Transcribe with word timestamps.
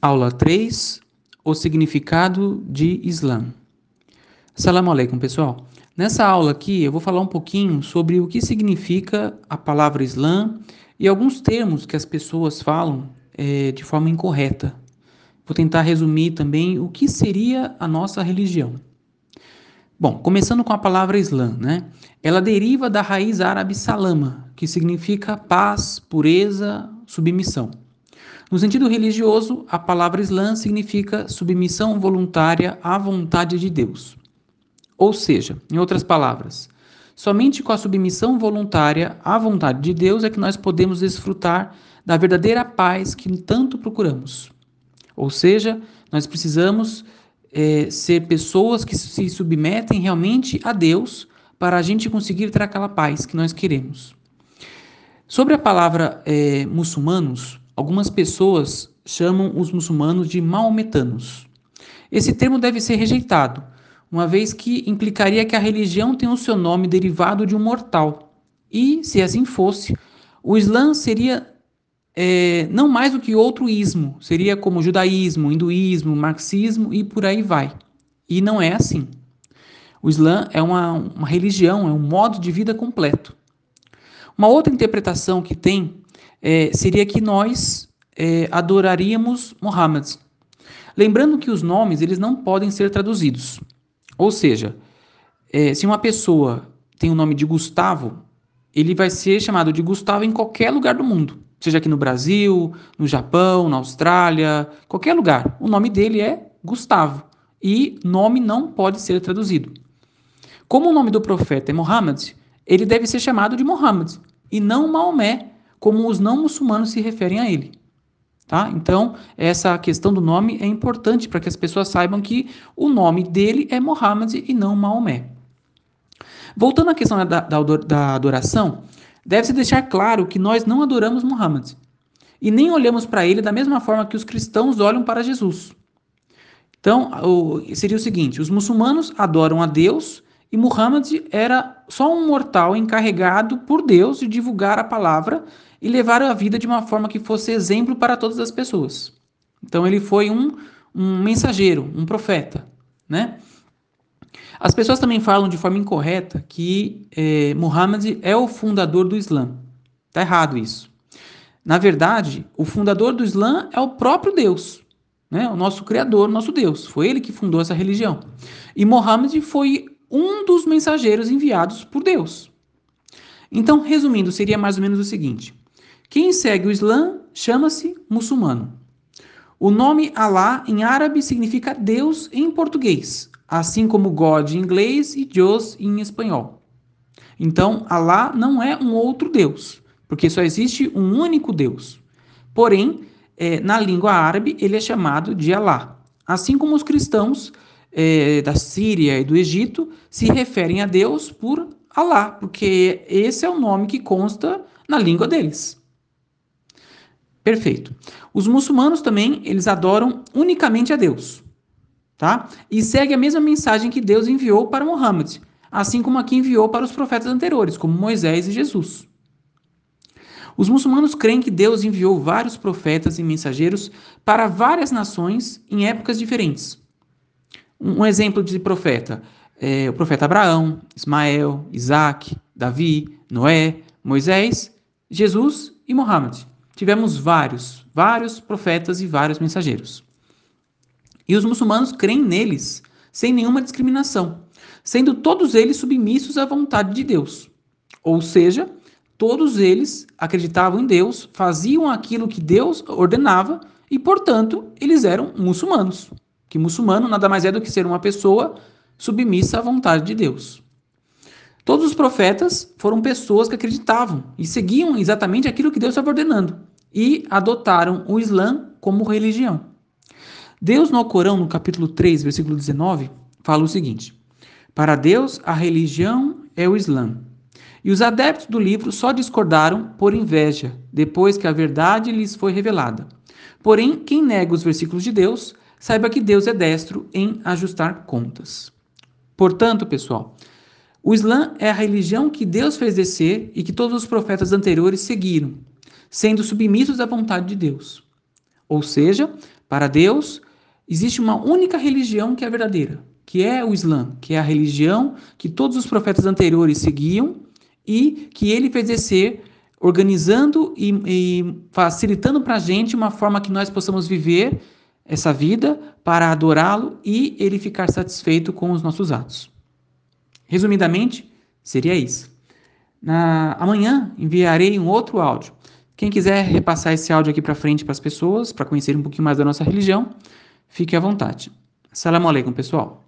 Aula 0.00 0.30
3: 0.30 1.00
O 1.44 1.54
significado 1.54 2.62
de 2.68 3.00
Islã. 3.02 3.46
Assalamu 4.56 4.92
alaikum, 4.92 5.18
pessoal. 5.18 5.66
Nessa 5.96 6.24
aula 6.24 6.52
aqui 6.52 6.84
eu 6.84 6.92
vou 6.92 7.00
falar 7.00 7.20
um 7.20 7.26
pouquinho 7.26 7.82
sobre 7.82 8.20
o 8.20 8.28
que 8.28 8.40
significa 8.40 9.36
a 9.50 9.56
palavra 9.56 10.04
Islã 10.04 10.60
e 11.00 11.08
alguns 11.08 11.40
termos 11.40 11.84
que 11.84 11.96
as 11.96 12.04
pessoas 12.04 12.62
falam 12.62 13.10
é, 13.36 13.72
de 13.72 13.82
forma 13.82 14.08
incorreta. 14.08 14.72
Vou 15.44 15.52
tentar 15.52 15.82
resumir 15.82 16.30
também 16.30 16.78
o 16.78 16.88
que 16.88 17.08
seria 17.08 17.74
a 17.80 17.88
nossa 17.88 18.22
religião. 18.22 18.74
Bom, 19.98 20.18
começando 20.18 20.62
com 20.62 20.72
a 20.72 20.78
palavra 20.78 21.18
Islã, 21.18 21.56
né? 21.58 21.84
Ela 22.22 22.40
deriva 22.40 22.88
da 22.88 23.02
raiz 23.02 23.40
árabe 23.40 23.74
salama, 23.74 24.48
que 24.54 24.68
significa 24.68 25.36
paz, 25.36 25.98
pureza, 25.98 26.88
submissão. 27.04 27.87
No 28.50 28.58
sentido 28.58 28.88
religioso, 28.88 29.66
a 29.68 29.78
palavra 29.78 30.22
Islã 30.22 30.56
significa 30.56 31.28
submissão 31.28 32.00
voluntária 32.00 32.78
à 32.82 32.96
vontade 32.96 33.58
de 33.58 33.68
Deus. 33.68 34.16
Ou 34.96 35.12
seja, 35.12 35.58
em 35.70 35.78
outras 35.78 36.02
palavras, 36.02 36.68
somente 37.14 37.62
com 37.62 37.72
a 37.72 37.78
submissão 37.78 38.38
voluntária 38.38 39.18
à 39.22 39.38
vontade 39.38 39.80
de 39.82 39.92
Deus 39.92 40.24
é 40.24 40.30
que 40.30 40.40
nós 40.40 40.56
podemos 40.56 41.00
desfrutar 41.00 41.74
da 42.06 42.16
verdadeira 42.16 42.64
paz 42.64 43.14
que 43.14 43.30
tanto 43.36 43.76
procuramos. 43.76 44.50
Ou 45.14 45.28
seja, 45.28 45.78
nós 46.10 46.26
precisamos 46.26 47.04
é, 47.52 47.90
ser 47.90 48.26
pessoas 48.26 48.82
que 48.82 48.96
se 48.96 49.28
submetem 49.28 50.00
realmente 50.00 50.58
a 50.64 50.72
Deus 50.72 51.28
para 51.58 51.76
a 51.76 51.82
gente 51.82 52.08
conseguir 52.08 52.50
ter 52.50 52.62
aquela 52.62 52.88
paz 52.88 53.26
que 53.26 53.36
nós 53.36 53.52
queremos. 53.52 54.14
Sobre 55.26 55.52
a 55.52 55.58
palavra 55.58 56.22
é, 56.24 56.64
muçulmanos, 56.64 57.60
Algumas 57.78 58.10
pessoas 58.10 58.92
chamam 59.06 59.52
os 59.54 59.70
muçulmanos 59.70 60.28
de 60.28 60.40
maometanos. 60.40 61.46
Esse 62.10 62.32
termo 62.32 62.58
deve 62.58 62.80
ser 62.80 62.96
rejeitado, 62.96 63.62
uma 64.10 64.26
vez 64.26 64.52
que 64.52 64.82
implicaria 64.90 65.44
que 65.44 65.54
a 65.54 65.60
religião 65.60 66.12
tem 66.12 66.28
o 66.28 66.36
seu 66.36 66.56
nome 66.56 66.88
derivado 66.88 67.46
de 67.46 67.54
um 67.54 67.60
mortal. 67.60 68.34
E, 68.68 69.04
se 69.04 69.22
assim 69.22 69.44
fosse, 69.44 69.94
o 70.42 70.58
Islã 70.58 70.92
seria 70.92 71.54
é, 72.16 72.66
não 72.68 72.88
mais 72.88 73.12
do 73.12 73.20
que 73.20 73.36
outro 73.36 73.68
ismo, 73.68 74.16
seria 74.20 74.56
como 74.56 74.82
judaísmo, 74.82 75.52
hinduísmo, 75.52 76.16
marxismo 76.16 76.92
e 76.92 77.04
por 77.04 77.24
aí 77.24 77.42
vai. 77.42 77.72
E 78.28 78.40
não 78.40 78.60
é 78.60 78.72
assim. 78.72 79.06
O 80.02 80.10
Islã 80.10 80.48
é 80.52 80.60
uma, 80.60 80.94
uma 80.94 81.28
religião, 81.28 81.86
é 81.86 81.92
um 81.92 82.00
modo 82.00 82.40
de 82.40 82.50
vida 82.50 82.74
completo. 82.74 83.36
Uma 84.36 84.48
outra 84.48 84.74
interpretação 84.74 85.40
que 85.40 85.54
tem 85.54 85.94
é, 86.42 86.70
seria 86.72 87.04
que 87.04 87.20
nós 87.20 87.88
é, 88.16 88.48
adoraríamos 88.50 89.54
Muhammad. 89.60 90.16
Lembrando 90.96 91.38
que 91.38 91.50
os 91.50 91.62
nomes 91.62 92.00
eles 92.00 92.18
não 92.18 92.36
podem 92.36 92.70
ser 92.70 92.90
traduzidos. 92.90 93.60
Ou 94.16 94.30
seja, 94.30 94.76
é, 95.52 95.72
se 95.74 95.86
uma 95.86 95.98
pessoa 95.98 96.68
tem 96.98 97.10
o 97.10 97.14
nome 97.14 97.34
de 97.34 97.44
Gustavo, 97.44 98.24
ele 98.74 98.94
vai 98.94 99.08
ser 99.08 99.40
chamado 99.40 99.72
de 99.72 99.80
Gustavo 99.80 100.24
em 100.24 100.32
qualquer 100.32 100.70
lugar 100.70 100.94
do 100.94 101.04
mundo. 101.04 101.38
Seja 101.60 101.78
aqui 101.78 101.88
no 101.88 101.96
Brasil, 101.96 102.72
no 102.98 103.06
Japão, 103.06 103.68
na 103.68 103.76
Austrália, 103.76 104.68
qualquer 104.86 105.14
lugar. 105.14 105.56
O 105.60 105.68
nome 105.68 105.88
dele 105.88 106.20
é 106.20 106.50
Gustavo. 106.64 107.24
E 107.62 107.98
nome 108.04 108.38
não 108.38 108.70
pode 108.70 109.00
ser 109.00 109.20
traduzido. 109.20 109.72
Como 110.68 110.90
o 110.90 110.92
nome 110.92 111.10
do 111.10 111.20
profeta 111.20 111.72
é 111.72 111.74
Muhammad, 111.74 112.32
ele 112.66 112.84
deve 112.84 113.06
ser 113.06 113.18
chamado 113.18 113.56
de 113.56 113.64
Muhammad 113.64 114.16
e 114.52 114.60
não 114.60 114.86
Maomé, 114.86 115.47
como 115.78 116.08
os 116.08 116.18
não 116.18 116.42
muçulmanos 116.42 116.90
se 116.90 117.00
referem 117.00 117.40
a 117.40 117.50
ele. 117.50 117.72
Tá? 118.46 118.70
Então, 118.74 119.14
essa 119.36 119.76
questão 119.76 120.12
do 120.12 120.22
nome 120.22 120.58
é 120.60 120.66
importante 120.66 121.28
para 121.28 121.38
que 121.38 121.48
as 121.48 121.56
pessoas 121.56 121.88
saibam 121.88 122.20
que 122.20 122.48
o 122.74 122.88
nome 122.88 123.22
dele 123.22 123.68
é 123.70 123.78
Muhammad 123.78 124.34
e 124.34 124.54
não 124.54 124.74
Maomé. 124.74 125.26
Voltando 126.56 126.90
à 126.90 126.94
questão 126.94 127.18
da, 127.26 127.40
da, 127.40 128.14
adoração, 128.14 128.84
deve-se 129.24 129.52
deixar 129.52 129.82
claro 129.82 130.26
que 130.26 130.38
nós 130.38 130.64
não 130.64 130.82
adoramos 130.82 131.22
Muhammad 131.22 131.72
e 132.40 132.50
nem 132.50 132.70
olhamos 132.70 133.04
para 133.04 133.26
ele 133.26 133.42
da 133.42 133.52
mesma 133.52 133.80
forma 133.80 134.06
que 134.06 134.16
os 134.16 134.24
cristãos 134.24 134.80
olham 134.80 135.02
para 135.02 135.22
Jesus. 135.22 135.72
Então, 136.80 137.10
seria 137.74 137.96
o 137.96 138.00
seguinte: 138.00 138.40
os 138.40 138.48
muçulmanos 138.48 139.12
adoram 139.18 139.62
a 139.62 139.66
Deus 139.66 140.22
e 140.50 140.56
Muhammad 140.56 141.06
era 141.30 141.82
só 141.88 142.12
um 142.12 142.26
mortal 142.26 142.74
encarregado 142.74 143.58
por 143.58 143.82
Deus 143.82 144.18
de 144.18 144.26
divulgar 144.26 144.78
a 144.78 144.84
palavra 144.84 145.44
e 145.80 145.88
levar 145.88 146.22
a 146.22 146.32
vida 146.32 146.58
de 146.58 146.66
uma 146.66 146.82
forma 146.82 147.08
que 147.08 147.18
fosse 147.18 147.52
exemplo 147.52 147.94
para 147.94 148.16
todas 148.16 148.38
as 148.38 148.50
pessoas. 148.50 149.12
Então 149.62 149.86
ele 149.86 150.00
foi 150.00 150.30
um, 150.30 150.56
um 150.94 151.22
mensageiro, 151.22 151.90
um 151.94 152.06
profeta, 152.06 152.66
né? 153.08 153.38
As 154.58 154.74
pessoas 154.74 154.98
também 154.98 155.20
falam 155.20 155.48
de 155.48 155.56
forma 155.56 155.78
incorreta 155.78 156.44
que 156.48 157.06
é, 157.16 157.54
Muhammad 157.54 158.18
é 158.22 158.36
o 158.36 158.48
fundador 158.48 159.06
do 159.06 159.16
Islã. 159.16 159.56
Está 160.08 160.22
errado 160.22 160.58
isso. 160.58 160.90
Na 161.64 161.78
verdade, 161.78 162.46
o 162.56 162.64
fundador 162.64 163.12
do 163.12 163.22
Islã 163.22 163.68
é 163.72 163.78
o 163.78 163.90
próprio 163.90 164.32
Deus, 164.32 164.80
né? 165.30 165.48
o 165.48 165.54
nosso 165.54 165.84
Criador, 165.84 166.28
nosso 166.28 166.50
Deus. 166.50 166.86
Foi 166.86 167.08
ele 167.08 167.20
que 167.20 167.30
fundou 167.30 167.60
essa 167.60 167.74
religião. 167.74 168.20
E 168.74 168.84
Muhammad 168.84 169.38
foi 169.42 169.86
um 170.10 170.44
dos 170.44 170.64
mensageiros 170.64 171.30
enviados 171.30 171.84
por 171.84 172.02
Deus. 172.02 172.50
Então, 173.50 173.80
resumindo, 173.80 174.30
seria 174.30 174.58
mais 174.58 174.76
ou 174.76 174.82
menos 174.82 174.98
o 174.98 175.04
seguinte: 175.04 175.54
quem 176.08 176.32
segue 176.32 176.68
o 176.68 176.70
Islã 176.70 177.20
chama-se 177.32 177.96
muçulmano. 178.08 178.72
O 179.60 179.70
nome 179.70 180.12
Alá 180.14 180.64
em 180.68 180.84
árabe 180.84 181.20
significa 181.22 181.74
Deus 181.74 182.28
em 182.32 182.50
português, 182.50 183.28
assim 183.46 183.88
como 183.88 184.10
God 184.10 184.52
em 184.52 184.58
inglês 184.58 185.16
e 185.16 185.24
Deus 185.24 185.76
em 185.80 186.00
espanhol. 186.00 186.62
Então, 187.40 187.84
Alá 187.88 188.32
não 188.34 188.62
é 188.62 188.76
um 188.76 188.94
outro 188.94 189.30
Deus, 189.30 189.82
porque 190.06 190.30
só 190.30 190.42
existe 190.42 190.90
um 190.94 191.18
único 191.20 191.52
Deus. 191.52 192.00
Porém, 192.54 193.00
é, 193.36 193.60
na 193.60 193.78
língua 193.78 194.12
árabe, 194.12 194.56
ele 194.60 194.76
é 194.76 194.80
chamado 194.80 195.34
de 195.34 195.52
Alá. 195.52 195.96
Assim 196.26 196.58
como 196.58 196.74
os 196.74 196.82
cristãos 196.82 197.52
é, 197.92 198.42
da 198.42 198.54
Síria 198.54 199.18
e 199.18 199.24
do 199.24 199.36
Egito 199.36 199.90
se 200.10 200.26
referem 200.26 200.82
a 200.82 200.86
Deus 200.86 201.30
por 201.30 201.68
Alá, 201.98 202.30
porque 202.30 203.04
esse 203.08 203.44
é 203.44 203.50
o 203.50 203.58
nome 203.58 203.86
que 203.88 203.98
consta 203.98 204.64
na 204.88 204.98
língua 204.98 205.26
deles. 205.26 205.82
Perfeito. 207.42 207.94
Os 208.32 208.46
muçulmanos 208.46 209.00
também, 209.00 209.40
eles 209.44 209.66
adoram 209.66 210.22
unicamente 210.34 210.92
a 210.92 210.96
Deus, 210.96 211.42
tá? 212.16 212.48
E 212.70 212.82
segue 212.82 213.14
a 213.14 213.18
mesma 213.18 213.40
mensagem 213.40 213.90
que 213.90 214.00
Deus 214.00 214.28
enviou 214.28 214.68
para 214.68 214.84
Muhammad, 214.84 215.38
assim 215.72 216.02
como 216.02 216.18
aqui 216.18 216.36
enviou 216.36 216.68
para 216.68 216.84
os 216.84 216.92
profetas 216.92 217.26
anteriores, 217.26 217.76
como 217.76 217.98
Moisés 217.98 218.46
e 218.46 218.52
Jesus. 218.52 219.08
Os 220.56 220.68
muçulmanos 220.68 221.14
creem 221.14 221.40
que 221.40 221.50
Deus 221.50 221.84
enviou 221.84 222.20
vários 222.20 222.56
profetas 222.56 223.18
e 223.18 223.22
mensageiros 223.22 223.90
para 224.24 224.46
várias 224.46 224.92
nações 224.92 225.64
em 225.70 225.86
épocas 225.86 226.18
diferentes. 226.18 226.80
Um 227.80 228.04
exemplo 228.04 228.42
de 228.42 228.58
profeta 228.58 229.22
é 229.60 229.88
o 229.88 229.92
profeta 229.92 230.24
Abraão, 230.24 230.80
Ismael, 230.94 231.66
Isaac, 231.72 232.36
Davi, 232.54 233.18
Noé, 233.30 233.76
Moisés, 234.02 234.72
Jesus 235.10 235.72
e 235.86 235.94
Muhammad 235.94 236.44
tivemos 236.78 237.18
vários, 237.18 237.84
vários 237.92 238.38
profetas 238.38 239.00
e 239.00 239.06
vários 239.08 239.40
mensageiros. 239.40 240.04
E 241.26 241.34
os 241.34 241.44
muçulmanos 241.44 241.90
creem 241.90 242.22
neles 242.22 242.84
sem 243.10 243.32
nenhuma 243.32 243.60
discriminação, 243.60 244.42
sendo 244.84 245.14
todos 245.14 245.56
eles 245.56 245.76
submissos 245.76 246.38
à 246.38 246.46
vontade 246.46 246.94
de 246.94 247.02
Deus. 247.02 247.50
Ou 248.00 248.22
seja, 248.22 248.70
todos 249.18 249.58
eles 249.58 250.06
acreditavam 250.16 250.78
em 250.78 250.86
Deus, 250.86 251.28
faziam 251.32 251.90
aquilo 251.90 252.28
que 252.28 252.40
Deus 252.40 252.84
ordenava 252.86 253.60
e, 253.90 253.98
portanto, 253.98 254.70
eles 254.80 255.02
eram 255.02 255.32
muçulmanos. 255.36 256.08
Que 256.48 256.58
muçulmano 256.58 257.08
nada 257.08 257.28
mais 257.28 257.44
é 257.44 257.52
do 257.52 257.60
que 257.60 257.70
ser 257.70 257.86
uma 257.86 257.98
pessoa 257.98 258.54
submissa 258.96 259.58
à 259.58 259.60
vontade 259.60 260.04
de 260.04 260.14
Deus. 260.14 260.62
Todos 261.64 261.84
os 261.84 261.94
profetas 261.94 262.72
foram 262.78 263.02
pessoas 263.02 263.48
que 263.48 263.54
acreditavam 263.54 264.24
e 264.38 264.46
seguiam 264.46 264.96
exatamente 264.96 265.46
aquilo 265.46 265.70
que 265.70 265.78
Deus 265.78 265.90
estava 265.90 266.08
ordenando 266.08 266.58
e 266.94 267.26
adotaram 267.28 268.04
o 268.08 268.18
Islã 268.18 268.70
como 268.80 269.04
religião. 269.04 269.60
Deus 270.60 270.90
no 270.90 271.04
Corão, 271.04 271.36
no 271.36 271.46
capítulo 271.46 271.86
3, 271.86 272.22
versículo 272.22 272.56
19, 272.56 273.10
fala 273.42 273.62
o 273.62 273.68
seguinte: 273.68 274.18
Para 274.74 274.96
Deus, 274.96 275.40
a 275.44 275.52
religião 275.52 276.40
é 276.56 276.68
o 276.68 276.76
Islã. 276.76 277.18
E 277.84 277.92
os 277.92 278.02
adeptos 278.02 278.46
do 278.46 278.58
livro 278.58 278.90
só 278.90 279.12
discordaram 279.12 279.90
por 279.96 280.14
inveja, 280.14 280.72
depois 280.92 281.36
que 281.38 281.46
a 281.46 281.52
verdade 281.52 282.10
lhes 282.10 282.34
foi 282.34 282.52
revelada. 282.52 283.06
Porém, 283.62 283.96
quem 283.96 284.22
nega 284.22 284.54
os 284.54 284.62
versículos 284.62 285.04
de 285.04 285.12
Deus, 285.12 285.54
saiba 285.78 286.10
que 286.10 286.20
Deus 286.20 286.46
é 286.46 286.52
destro 286.52 287.08
em 287.12 287.40
ajustar 287.44 288.04
contas. 288.04 288.72
Portanto, 289.36 289.86
pessoal, 289.86 290.36
o 291.02 291.14
Islã 291.14 291.54
é 291.58 291.70
a 291.70 291.74
religião 291.74 292.28
que 292.28 292.44
Deus 292.44 292.76
fez 292.76 292.96
descer 292.96 293.50
e 293.54 293.62
que 293.62 293.72
todos 293.72 294.02
os 294.02 294.06
profetas 294.06 294.52
anteriores 294.52 295.00
seguiram, 295.00 295.54
sendo 296.10 296.42
submissos 296.42 297.00
à 297.00 297.06
vontade 297.06 297.46
de 297.46 297.56
Deus. 297.56 298.02
Ou 298.68 298.82
seja, 298.82 299.32
para 299.68 299.86
Deus, 299.86 300.42
existe 300.88 301.20
uma 301.20 301.36
única 301.36 301.78
religião 301.78 302.34
que 302.34 302.44
é 302.44 302.50
verdadeira, 302.50 303.02
que 303.24 303.42
é 303.42 303.64
o 303.64 303.72
Islã, 303.72 304.16
que 304.20 304.34
é 304.34 304.38
a 304.38 304.42
religião 304.42 305.14
que 305.36 305.48
todos 305.48 305.76
os 305.76 305.86
profetas 305.86 306.26
anteriores 306.26 306.78
seguiam 306.78 307.36
e 307.86 308.28
que 308.34 308.50
ele 308.50 308.70
fez 308.70 308.86
descer 308.86 309.44
organizando 309.80 310.74
e, 310.76 310.90
e 311.06 311.54
facilitando 311.70 312.40
para 312.40 312.56
a 312.56 312.58
gente 312.58 312.96
uma 312.96 313.10
forma 313.10 313.40
que 313.40 313.52
nós 313.52 313.70
possamos 313.70 314.08
viver 314.08 314.60
essa 315.08 315.32
vida 315.32 315.80
para 316.04 316.30
adorá-lo 316.30 316.98
e 317.02 317.34
ele 317.40 317.58
ficar 317.58 317.90
satisfeito 317.90 318.52
com 318.52 318.70
os 318.70 318.82
nossos 318.82 319.10
atos. 319.10 319.50
Resumidamente, 320.46 321.32
seria 321.62 321.94
isso. 321.94 322.30
Na, 323.02 323.54
amanhã 323.54 324.12
enviarei 324.18 324.78
um 324.78 324.86
outro 324.86 325.20
áudio. 325.20 325.52
Quem 325.96 326.10
quiser 326.10 326.44
repassar 326.44 326.92
esse 326.92 327.12
áudio 327.12 327.30
aqui 327.30 327.42
para 327.42 327.54
frente 327.54 327.84
para 327.84 327.92
as 327.92 328.00
pessoas, 328.00 328.52
para 328.52 328.64
conhecer 328.64 328.96
um 328.96 329.02
pouquinho 329.02 329.24
mais 329.24 329.38
da 329.38 329.44
nossa 329.44 329.64
religião, 329.64 330.10
fique 330.68 330.94
à 330.94 331.00
vontade. 331.00 331.50
Salam 331.92 332.28
alaikum, 332.28 332.52
pessoal. 332.52 333.07